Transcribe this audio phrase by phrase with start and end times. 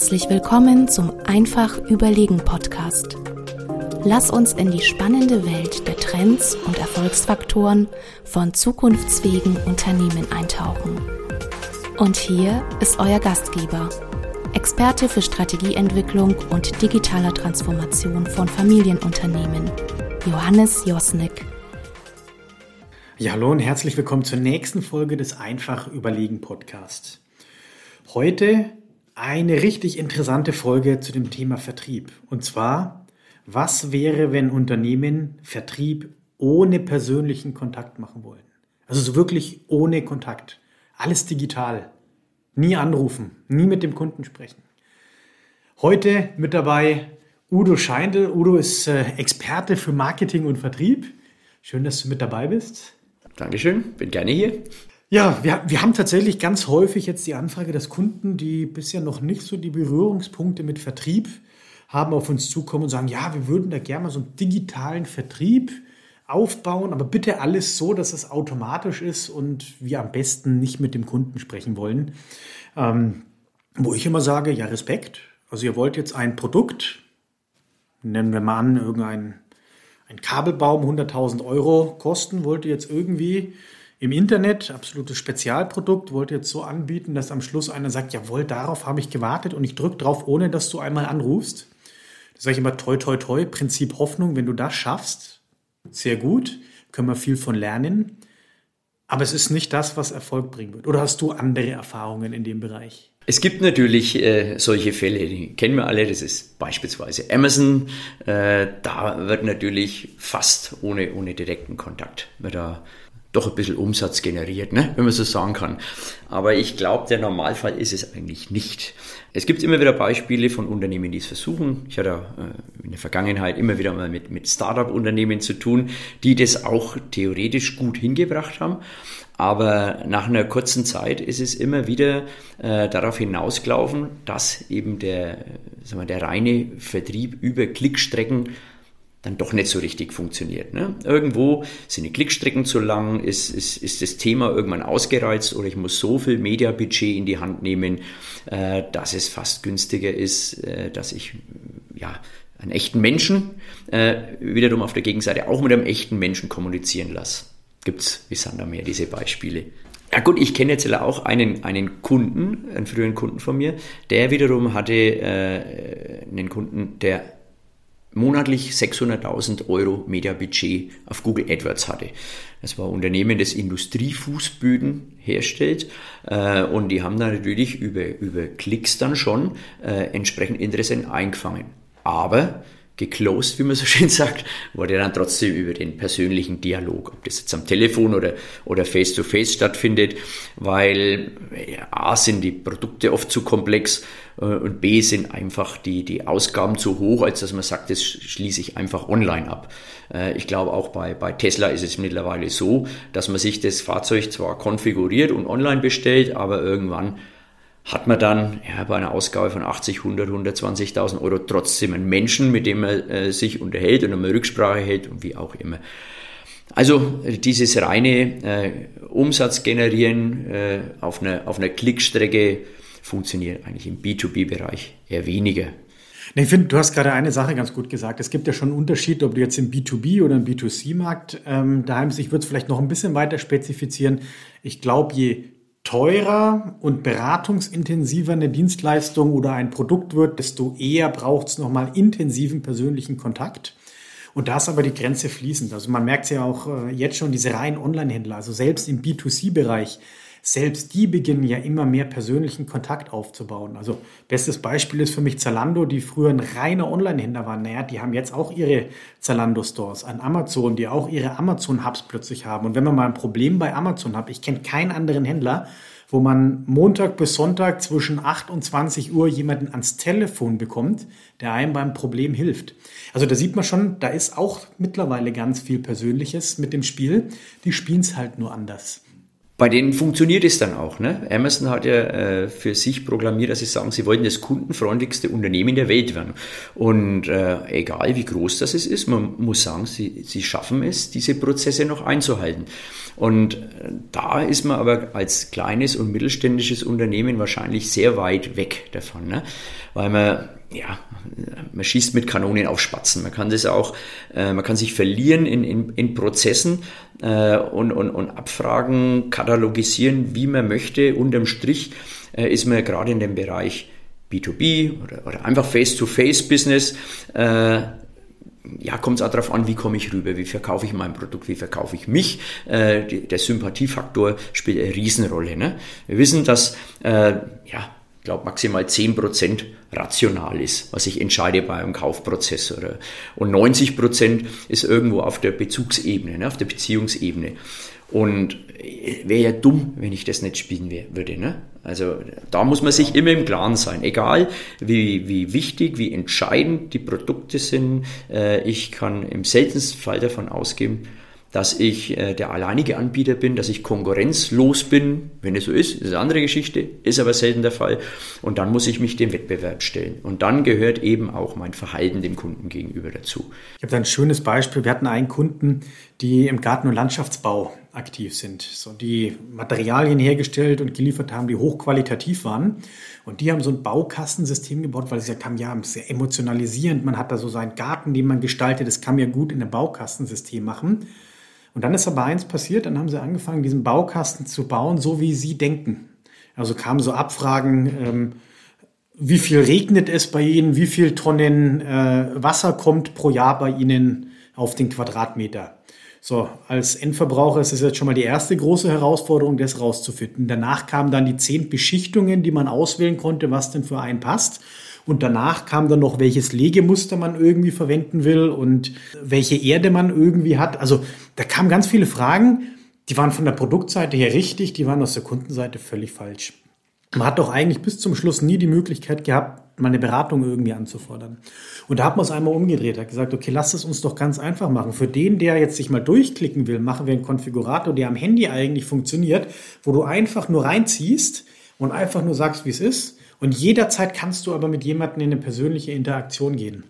[0.00, 3.18] Herzlich willkommen zum Einfach Überlegen Podcast.
[4.02, 7.86] Lass uns in die spannende Welt der Trends und Erfolgsfaktoren
[8.24, 10.98] von zukunftsfähigen Unternehmen eintauchen.
[11.98, 13.90] Und hier ist euer Gastgeber,
[14.54, 19.70] Experte für Strategieentwicklung und digitaler Transformation von Familienunternehmen,
[20.24, 21.44] Johannes Josnick.
[23.18, 27.20] Ja, hallo und herzlich willkommen zur nächsten Folge des Einfach Überlegen Podcasts.
[28.14, 28.70] Heute
[29.20, 32.10] eine richtig interessante Folge zu dem Thema Vertrieb.
[32.30, 33.06] Und zwar,
[33.44, 38.42] was wäre, wenn Unternehmen Vertrieb ohne persönlichen Kontakt machen wollen?
[38.86, 40.58] Also so wirklich ohne Kontakt.
[40.96, 41.90] Alles digital.
[42.54, 44.62] Nie anrufen, nie mit dem Kunden sprechen.
[45.82, 47.10] Heute mit dabei
[47.50, 48.30] Udo Scheindl.
[48.30, 51.06] Udo ist äh, Experte für Marketing und Vertrieb.
[51.60, 52.94] Schön, dass du mit dabei bist.
[53.36, 54.62] Dankeschön, bin gerne hier.
[55.12, 59.20] Ja, wir, wir haben tatsächlich ganz häufig jetzt die Anfrage, dass Kunden, die bisher noch
[59.20, 61.28] nicht so die Berührungspunkte mit Vertrieb
[61.88, 65.06] haben, auf uns zukommen und sagen, ja, wir würden da gerne mal so einen digitalen
[65.06, 65.72] Vertrieb
[66.28, 70.94] aufbauen, aber bitte alles so, dass es automatisch ist und wir am besten nicht mit
[70.94, 72.12] dem Kunden sprechen wollen.
[72.76, 73.22] Ähm,
[73.74, 75.22] wo ich immer sage, ja, Respekt.
[75.50, 77.00] Also ihr wollt jetzt ein Produkt,
[78.04, 79.40] nennen wir mal an, irgendein
[80.08, 83.54] ein Kabelbaum 100.000 Euro kosten, wollt ihr jetzt irgendwie
[84.00, 88.86] im Internet, absolutes Spezialprodukt, wollte jetzt so anbieten, dass am Schluss einer sagt, jawohl, darauf
[88.86, 91.68] habe ich gewartet und ich drücke drauf, ohne dass du einmal anrufst.
[92.34, 95.42] Das sage ich immer, toi, toi, toi, Prinzip Hoffnung, wenn du das schaffst,
[95.90, 96.58] sehr gut,
[96.92, 98.16] können wir viel von lernen.
[99.06, 100.86] Aber es ist nicht das, was Erfolg bringen wird.
[100.86, 103.12] Oder hast du andere Erfahrungen in dem Bereich?
[103.26, 106.06] Es gibt natürlich äh, solche Fälle, die kennen wir alle.
[106.06, 107.88] Das ist beispielsweise Amazon.
[108.24, 112.82] Äh, da wird natürlich fast ohne, ohne direkten Kontakt wird da
[113.32, 114.92] doch ein bisschen Umsatz generiert, ne?
[114.96, 115.78] wenn man so sagen kann.
[116.28, 118.94] Aber ich glaube, der Normalfall ist es eigentlich nicht.
[119.32, 121.86] Es gibt immer wieder Beispiele von Unternehmen, die es versuchen.
[121.88, 125.90] Ich hatte äh, in der Vergangenheit immer wieder mal mit, mit Startup-Unternehmen zu tun,
[126.24, 128.78] die das auch theoretisch gut hingebracht haben.
[129.36, 132.24] Aber nach einer kurzen Zeit ist es immer wieder
[132.58, 135.38] äh, darauf hinausgelaufen, dass eben der,
[135.84, 138.50] sagen wir, der reine Vertrieb über Klickstrecken
[139.22, 140.72] dann doch nicht so richtig funktioniert.
[140.72, 140.94] Ne?
[141.04, 145.76] Irgendwo sind die Klickstrecken zu lang, ist, ist, ist das Thema irgendwann ausgereizt oder ich
[145.76, 148.00] muss so viel Mediabudget in die Hand nehmen,
[148.46, 151.34] äh, dass es fast günstiger ist, äh, dass ich
[151.94, 152.18] ja
[152.58, 153.50] einen echten Menschen
[153.88, 157.44] äh, wiederum auf der Gegenseite auch mit einem echten Menschen kommunizieren lasse.
[157.84, 159.64] Gibt's wie Sander mehr diese Beispiele.
[160.12, 163.74] Ja gut, ich kenne jetzt auch einen, einen Kunden, einen früheren Kunden von mir,
[164.10, 167.39] der wiederum hatte äh, einen Kunden, der
[168.12, 172.10] monatlich 600.000 Euro Mediabudget auf Google AdWords hatte.
[172.60, 175.90] Das war ein Unternehmen, das Industriefußböden herstellt
[176.26, 181.66] äh, und die haben dann natürlich über, über Klicks dann schon äh, entsprechend Interessenten eingefangen.
[182.02, 182.64] Aber
[183.00, 184.44] geclosed, wie man so schön sagt,
[184.74, 188.34] wurde dann trotzdem über den persönlichen Dialog, ob das jetzt am Telefon oder,
[188.64, 190.16] oder face-to-face stattfindet,
[190.56, 191.32] weil
[191.66, 194.04] ja, A sind die Produkte oft zu komplex
[194.40, 198.02] äh, und B sind einfach die, die Ausgaben zu hoch, als dass man sagt, das
[198.02, 199.72] schließe ich einfach online ab.
[200.12, 203.80] Äh, ich glaube auch bei, bei Tesla ist es mittlerweile so, dass man sich das
[203.80, 207.18] Fahrzeug zwar konfiguriert und online bestellt, aber irgendwann
[207.84, 212.50] hat man dann ja, bei einer Ausgabe von 80, 100, 120.000 Euro trotzdem einen Menschen,
[212.52, 215.78] mit dem man äh, sich unterhält und eine Rücksprache hält und wie auch immer.
[216.74, 218.70] Also dieses reine äh,
[219.08, 222.58] Umsatz generieren äh, auf, einer, auf einer Klickstrecke
[223.02, 225.68] funktioniert eigentlich im B2B-Bereich eher weniger.
[226.36, 228.20] Ich finde, du hast gerade eine Sache ganz gut gesagt.
[228.20, 231.84] Es gibt ja schon einen Unterschied, ob du jetzt im B2B oder im B2C-Markt ähm,
[231.84, 232.20] daheim bist.
[232.20, 234.20] Ich würde es vielleicht noch ein bisschen weiter spezifizieren.
[234.62, 235.44] Ich glaube, je
[235.84, 242.62] teurer und beratungsintensiver eine Dienstleistung oder ein Produkt wird, desto eher braucht es nochmal intensiven
[242.62, 243.74] persönlichen Kontakt.
[244.34, 245.72] Und da ist aber die Grenze fließend.
[245.72, 249.98] Also man merkt ja auch äh, jetzt schon, diese reinen Online-Händler, also selbst im B2C-Bereich,
[250.42, 253.76] selbst die beginnen ja immer mehr persönlichen Kontakt aufzubauen.
[253.76, 253.98] Also
[254.28, 257.62] bestes Beispiel ist für mich Zalando, die früher ein reiner Online-Händler waren.
[257.62, 258.86] Naja, die haben jetzt auch ihre
[259.20, 262.66] Zalando-Stores an Amazon, die auch ihre Amazon-Hubs plötzlich haben.
[262.66, 265.66] Und wenn man mal ein Problem bei Amazon hat, ich kenne keinen anderen Händler,
[266.10, 271.06] wo man Montag bis Sonntag zwischen 8 und 20 Uhr jemanden ans Telefon bekommt,
[271.40, 272.74] der einem beim Problem hilft.
[273.14, 277.28] Also da sieht man schon, da ist auch mittlerweile ganz viel Persönliches mit dem Spiel.
[277.64, 279.02] Die spielen es halt nur anders.
[279.60, 281.00] Bei denen funktioniert es dann auch.
[281.00, 281.28] Ne?
[281.30, 285.74] Amazon hat ja äh, für sich programmiert, dass sie sagen, sie wollen das kundenfreundlichste Unternehmen
[285.74, 286.32] der Welt werden.
[286.74, 291.34] Und äh, egal wie groß das ist, man muss sagen, sie, sie schaffen es, diese
[291.34, 292.64] Prozesse noch einzuhalten.
[293.16, 298.84] Und äh, da ist man aber als kleines und mittelständisches Unternehmen wahrscheinlich sehr weit weg
[298.92, 299.42] davon, ne?
[299.92, 300.98] weil man ja,
[301.72, 303.22] man schießt mit Kanonen auf Spatzen.
[303.22, 303.96] Man kann das auch,
[304.34, 306.84] äh, man kann sich verlieren in, in, in Prozessen
[307.22, 311.14] äh, und, und, und abfragen, katalogisieren, wie man möchte.
[311.14, 311.92] Unterm Strich
[312.32, 313.90] äh, ist man gerade in dem Bereich
[314.32, 316.94] B2B oder, oder einfach Face-to-Face-Business
[317.34, 317.80] äh,
[318.78, 321.48] ja, kommt es auch darauf an, wie komme ich rüber, wie verkaufe ich mein Produkt,
[321.48, 322.40] wie verkaufe ich mich.
[322.66, 325.56] Äh, der Sympathiefaktor spielt eine Riesenrolle.
[325.56, 325.78] Ne?
[326.06, 327.32] Wir wissen, dass äh,
[327.64, 327.90] ja,
[328.20, 332.70] ich glaube maximal 10% rational ist, was ich entscheide bei einem Kaufprozess.
[332.76, 332.98] Oder,
[333.34, 337.52] und 90% ist irgendwo auf der Bezugsebene, ne, auf der Beziehungsebene.
[338.10, 338.58] Und
[339.24, 341.38] wäre ja dumm, wenn ich das nicht spielen würde.
[341.38, 341.62] Ne?
[341.82, 342.16] Also
[342.50, 344.48] da muss man sich immer im Klaren sein, egal
[344.80, 348.04] wie, wie wichtig, wie entscheidend die Produkte sind.
[348.30, 351.08] Äh, ich kann im seltensten Fall davon ausgehen,
[351.52, 355.30] dass ich äh, der alleinige Anbieter bin, dass ich konkurrenzlos bin.
[355.42, 357.98] Wenn es so ist, ist eine andere Geschichte, ist aber selten der Fall.
[358.40, 360.20] Und dann muss ich mich dem Wettbewerb stellen.
[360.22, 363.50] Und dann gehört eben auch mein Verhalten dem Kunden gegenüber dazu.
[363.78, 364.84] Ich habe da ein schönes Beispiel.
[364.84, 365.80] Wir hatten einen Kunden,
[366.20, 371.56] die im Garten- und Landschaftsbau aktiv sind, so die Materialien hergestellt und geliefert haben, die
[371.56, 372.76] hochqualitativ waren.
[373.24, 377.04] Und die haben so ein Baukastensystem gebaut, weil sie gesagt haben, ja, sehr emotionalisierend.
[377.04, 378.86] Man hat da so seinen Garten, den man gestaltet.
[378.86, 381.06] Das kann man ja gut in einem Baukastensystem machen.
[381.74, 385.20] Und dann ist aber eins passiert, dann haben sie angefangen, diesen Baukasten zu bauen, so
[385.20, 386.08] wie sie denken.
[386.56, 388.32] Also kamen so Abfragen, ähm,
[389.14, 393.70] wie viel regnet es bei Ihnen, wie viel Tonnen äh, Wasser kommt pro Jahr bei
[393.70, 395.76] Ihnen auf den Quadratmeter.
[396.22, 400.48] So, als Endverbraucher ist es jetzt schon mal die erste große Herausforderung, das rauszufinden.
[400.48, 404.60] Danach kamen dann die zehn Beschichtungen, die man auswählen konnte, was denn für einen passt.
[405.06, 408.92] Und danach kam dann noch, welches Legemuster man irgendwie verwenden will und
[409.22, 410.78] welche Erde man irgendwie hat.
[410.78, 411.04] Also
[411.36, 412.62] da kamen ganz viele Fragen,
[413.08, 416.52] die waren von der Produktseite her richtig, die waren aus der Kundenseite völlig falsch.
[417.16, 420.72] Man hat doch eigentlich bis zum Schluss nie die Möglichkeit gehabt, mal eine Beratung irgendwie
[420.72, 421.38] anzufordern.
[421.88, 424.38] Und da hat man es einmal umgedreht, hat gesagt, okay, lass es uns doch ganz
[424.38, 424.92] einfach machen.
[424.92, 428.46] Für den, der jetzt sich mal durchklicken will, machen wir einen Konfigurator, der am Handy
[428.46, 429.48] eigentlich funktioniert,
[429.82, 431.46] wo du einfach nur reinziehst
[431.78, 433.18] und einfach nur sagst, wie es ist.
[433.40, 436.84] Und jederzeit kannst du aber mit jemandem in eine persönliche Interaktion gehen.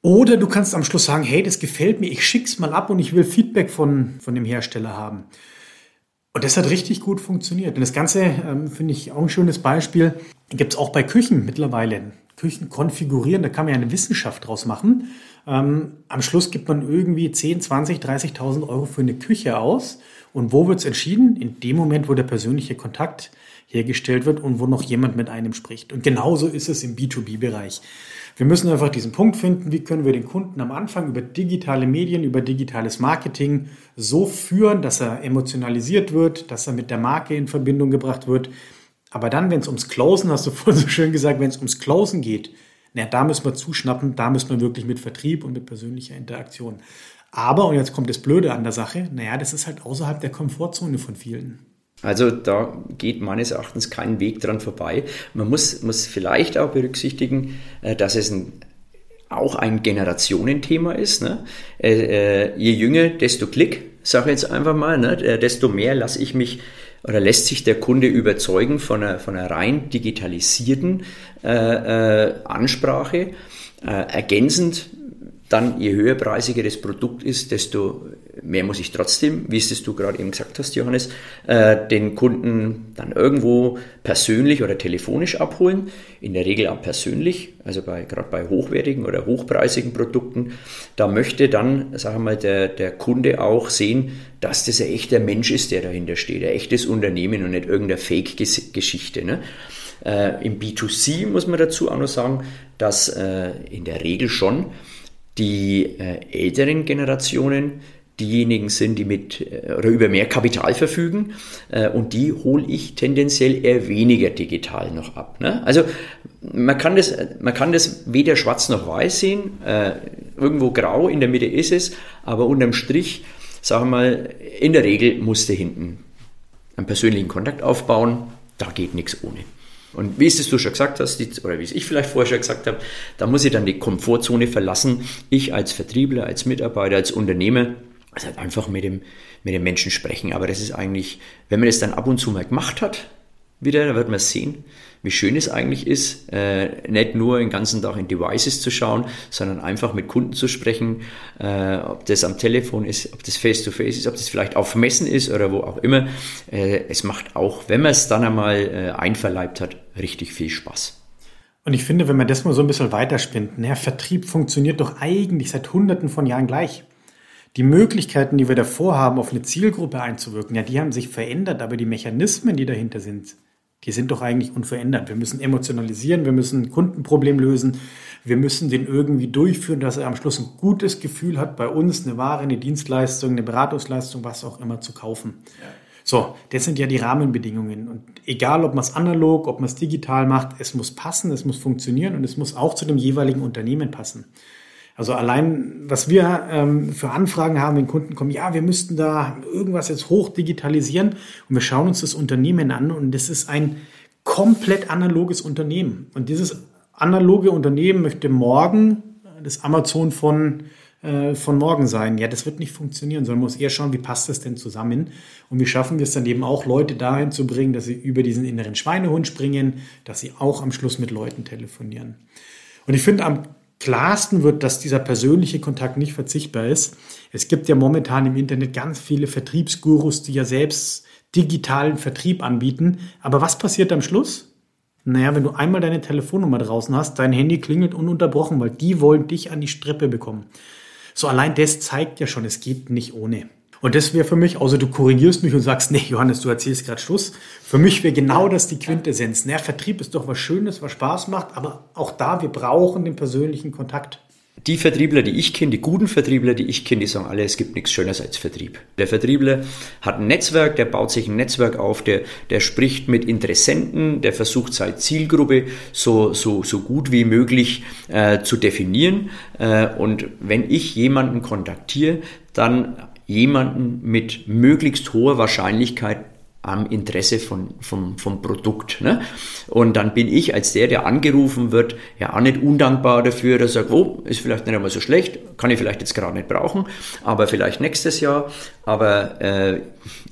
[0.00, 2.98] Oder du kannst am Schluss sagen, hey, das gefällt mir, ich schick's mal ab und
[2.98, 5.24] ich will Feedback von, von dem Hersteller haben.
[6.34, 7.76] Und das hat richtig gut funktioniert.
[7.76, 10.14] Und das Ganze ähm, finde ich auch ein schönes Beispiel.
[10.50, 12.12] Gibt es auch bei Küchen mittlerweile.
[12.36, 15.10] Küchen konfigurieren, da kann man ja eine Wissenschaft draus machen.
[15.46, 20.00] Ähm, am Schluss gibt man irgendwie 10, 20, 30.000 Euro für eine Küche aus.
[20.34, 21.36] Und wo wird es entschieden?
[21.36, 23.30] In dem Moment, wo der persönliche Kontakt
[23.68, 25.92] hergestellt wird und wo noch jemand mit einem spricht.
[25.92, 27.80] Und genauso ist es im B2B-Bereich.
[28.36, 31.86] Wir müssen einfach diesen Punkt finden, wie können wir den Kunden am Anfang über digitale
[31.86, 37.36] Medien, über digitales Marketing so führen, dass er emotionalisiert wird, dass er mit der Marke
[37.36, 38.50] in Verbindung gebracht wird.
[39.10, 41.78] Aber dann, wenn es ums Closen, hast du vorhin so schön gesagt, wenn es ums
[41.78, 42.50] Closen geht,
[42.92, 46.76] na, da müssen wir zuschnappen, da müssen wir wirklich mit Vertrieb und mit persönlicher Interaktion.
[47.36, 50.30] Aber, und jetzt kommt das Blöde an der Sache, naja, das ist halt außerhalb der
[50.30, 51.58] Komfortzone von vielen.
[52.00, 55.02] Also da geht meines Erachtens kein Weg dran vorbei.
[55.32, 58.52] Man muss, muss vielleicht auch berücksichtigen, äh, dass es ein,
[59.30, 61.22] auch ein Generationenthema ist.
[61.22, 61.44] Ne?
[61.78, 65.38] Äh, äh, je jünger, desto Klick, sage ich jetzt einfach mal, ne?
[65.38, 66.60] desto mehr lasse ich mich
[67.02, 71.02] oder lässt sich der Kunde überzeugen von einer, von einer rein digitalisierten
[71.42, 73.32] Ansprache.
[73.82, 74.88] Ergänzend
[75.54, 78.08] dann je höherpreisiger das Produkt ist, desto
[78.42, 81.10] mehr muss ich trotzdem, wie es du gerade eben gesagt hast, Johannes,
[81.46, 85.92] äh, den Kunden dann irgendwo persönlich oder telefonisch abholen.
[86.20, 90.54] In der Regel auch persönlich, also bei, gerade bei hochwertigen oder hochpreisigen Produkten.
[90.96, 95.20] Da möchte dann, sagen wir mal, der, der Kunde auch sehen, dass das ein echter
[95.20, 99.24] Mensch ist, der dahinter steht, ein echtes Unternehmen und nicht irgendeine Fake-Geschichte.
[99.24, 99.38] Ne?
[100.04, 102.44] Äh, Im B2C muss man dazu auch noch sagen,
[102.76, 104.72] dass äh, in der Regel schon
[105.38, 107.80] die äh, älteren Generationen
[108.20, 111.34] diejenigen sind, die mit äh, oder über mehr Kapital verfügen
[111.70, 115.40] äh, und die hole ich tendenziell eher weniger digital noch ab.
[115.40, 115.66] Ne?
[115.66, 115.84] Also
[116.40, 119.52] man kann, das, man kann das weder schwarz noch weiß sehen,
[120.36, 123.24] irgendwo grau, in der Mitte ist es, aber unterm Strich,
[123.62, 126.04] sagen wir mal, in der Regel musste hinten
[126.76, 128.24] einen persönlichen Kontakt aufbauen,
[128.58, 129.38] da geht nichts ohne.
[129.94, 132.66] Und wie es du schon gesagt hast, oder wie es ich vielleicht vorher schon gesagt
[132.66, 132.78] habe,
[133.16, 135.08] da muss ich dann die Komfortzone verlassen.
[135.30, 137.74] Ich als Vertriebler, als Mitarbeiter, als Unternehmer,
[138.12, 139.02] also einfach mit dem,
[139.42, 140.32] mit dem Menschen sprechen.
[140.32, 143.06] Aber das ist eigentlich, wenn man das dann ab und zu mal gemacht hat,
[143.60, 144.64] wieder, da wird man sehen,
[145.02, 149.04] wie schön es eigentlich ist, äh, nicht nur den ganzen Tag in Devices zu schauen,
[149.30, 151.02] sondern einfach mit Kunden zu sprechen,
[151.38, 154.74] äh, ob das am Telefon ist, ob das face-to-face -face ist, ob das vielleicht auf
[154.74, 156.08] Messen ist oder wo auch immer.
[156.50, 161.00] Äh, es macht auch, wenn man es dann einmal äh, einverleibt hat, richtig viel Spaß.
[161.64, 165.00] Und ich finde, wenn man das mal so ein bisschen weiterspinnt, naja, Vertrieb funktioniert doch
[165.00, 166.84] eigentlich seit Hunderten von Jahren gleich.
[167.56, 171.62] Die Möglichkeiten, die wir davor haben, auf eine Zielgruppe einzuwirken, ja, die haben sich verändert,
[171.62, 173.36] aber die Mechanismen, die dahinter sind,
[173.84, 175.08] die sind doch eigentlich unverändert.
[175.08, 177.78] Wir müssen emotionalisieren, wir müssen ein Kundenproblem lösen,
[178.24, 182.06] wir müssen den irgendwie durchführen, dass er am Schluss ein gutes Gefühl hat, bei uns
[182.06, 185.42] eine Ware, eine Dienstleistung, eine Beratungsleistung, was auch immer zu kaufen.
[185.60, 185.68] Ja.
[186.06, 187.88] So, das sind ja die Rahmenbedingungen.
[187.88, 191.46] Und egal, ob man es analog, ob man es digital macht, es muss passen, es
[191.46, 194.26] muss funktionieren und es muss auch zu dem jeweiligen Unternehmen passen.
[194.96, 199.38] Also allein, was wir ähm, für Anfragen haben, wenn Kunden kommen, ja, wir müssten da
[199.52, 201.16] irgendwas jetzt hoch digitalisieren
[201.48, 203.78] und wir schauen uns das Unternehmen an und das ist ein
[204.24, 206.10] komplett analoges Unternehmen.
[206.14, 209.02] Und dieses analoge Unternehmen möchte morgen
[209.42, 210.64] das Amazon von,
[211.04, 212.18] äh, von morgen sein.
[212.18, 215.10] Ja, das wird nicht funktionieren, sondern man muss eher schauen, wie passt das denn zusammen
[215.50, 218.22] und wie schaffen wir es dann eben auch, Leute dahin zu bringen, dass sie über
[218.22, 222.16] diesen inneren Schweinehund springen, dass sie auch am Schluss mit Leuten telefonieren.
[222.86, 223.42] Und ich finde, am
[223.80, 226.96] klarsten wird, dass dieser persönliche Kontakt nicht verzichtbar ist.
[227.32, 231.04] Es gibt ja momentan im Internet ganz viele Vertriebsgurus, die ja selbst
[231.36, 232.98] digitalen Vertrieb anbieten.
[233.20, 234.54] Aber was passiert am Schluss?
[235.04, 239.28] Naja, wenn du einmal deine Telefonnummer draußen hast, dein Handy klingelt ununterbrochen, weil die wollen
[239.28, 240.46] dich an die Strippe bekommen.
[241.14, 243.48] So allein das zeigt ja schon, es geht nicht ohne.
[243.80, 246.86] Und das wäre für mich, außer du korrigierst mich und sagst, nee, Johannes, du erzählst
[246.86, 247.32] gerade Schluss.
[247.62, 249.44] Für mich wäre genau das die Quintessenz.
[249.44, 253.14] Naja, Vertrieb ist doch was Schönes, was Spaß macht, aber auch da, wir brauchen den
[253.14, 254.23] persönlichen Kontakt.
[254.66, 257.58] Die Vertriebler, die ich kenne, die guten Vertriebler, die ich kenne, die sagen alle, es
[257.58, 258.78] gibt nichts Schöneres als Vertrieb.
[258.96, 259.62] Der Vertriebler
[260.00, 264.32] hat ein Netzwerk, der baut sich ein Netzwerk auf, der, der spricht mit Interessenten, der
[264.32, 269.30] versucht seine Zielgruppe so, so, so gut wie möglich äh, zu definieren.
[269.58, 272.20] Äh, und wenn ich jemanden kontaktiere,
[272.54, 272.96] dann
[273.26, 276.24] jemanden mit möglichst hoher Wahrscheinlichkeit
[276.64, 279.00] am Interesse von, vom, vom Produkt.
[279.00, 279.20] Ne?
[279.68, 283.76] Und dann bin ich als der, der angerufen wird, ja auch nicht undankbar dafür, dass
[283.76, 286.48] er sagt, oh, ist vielleicht nicht einmal so schlecht, kann ich vielleicht jetzt gerade nicht
[286.48, 286.86] brauchen,
[287.22, 288.50] aber vielleicht nächstes Jahr.
[288.84, 289.80] Aber äh,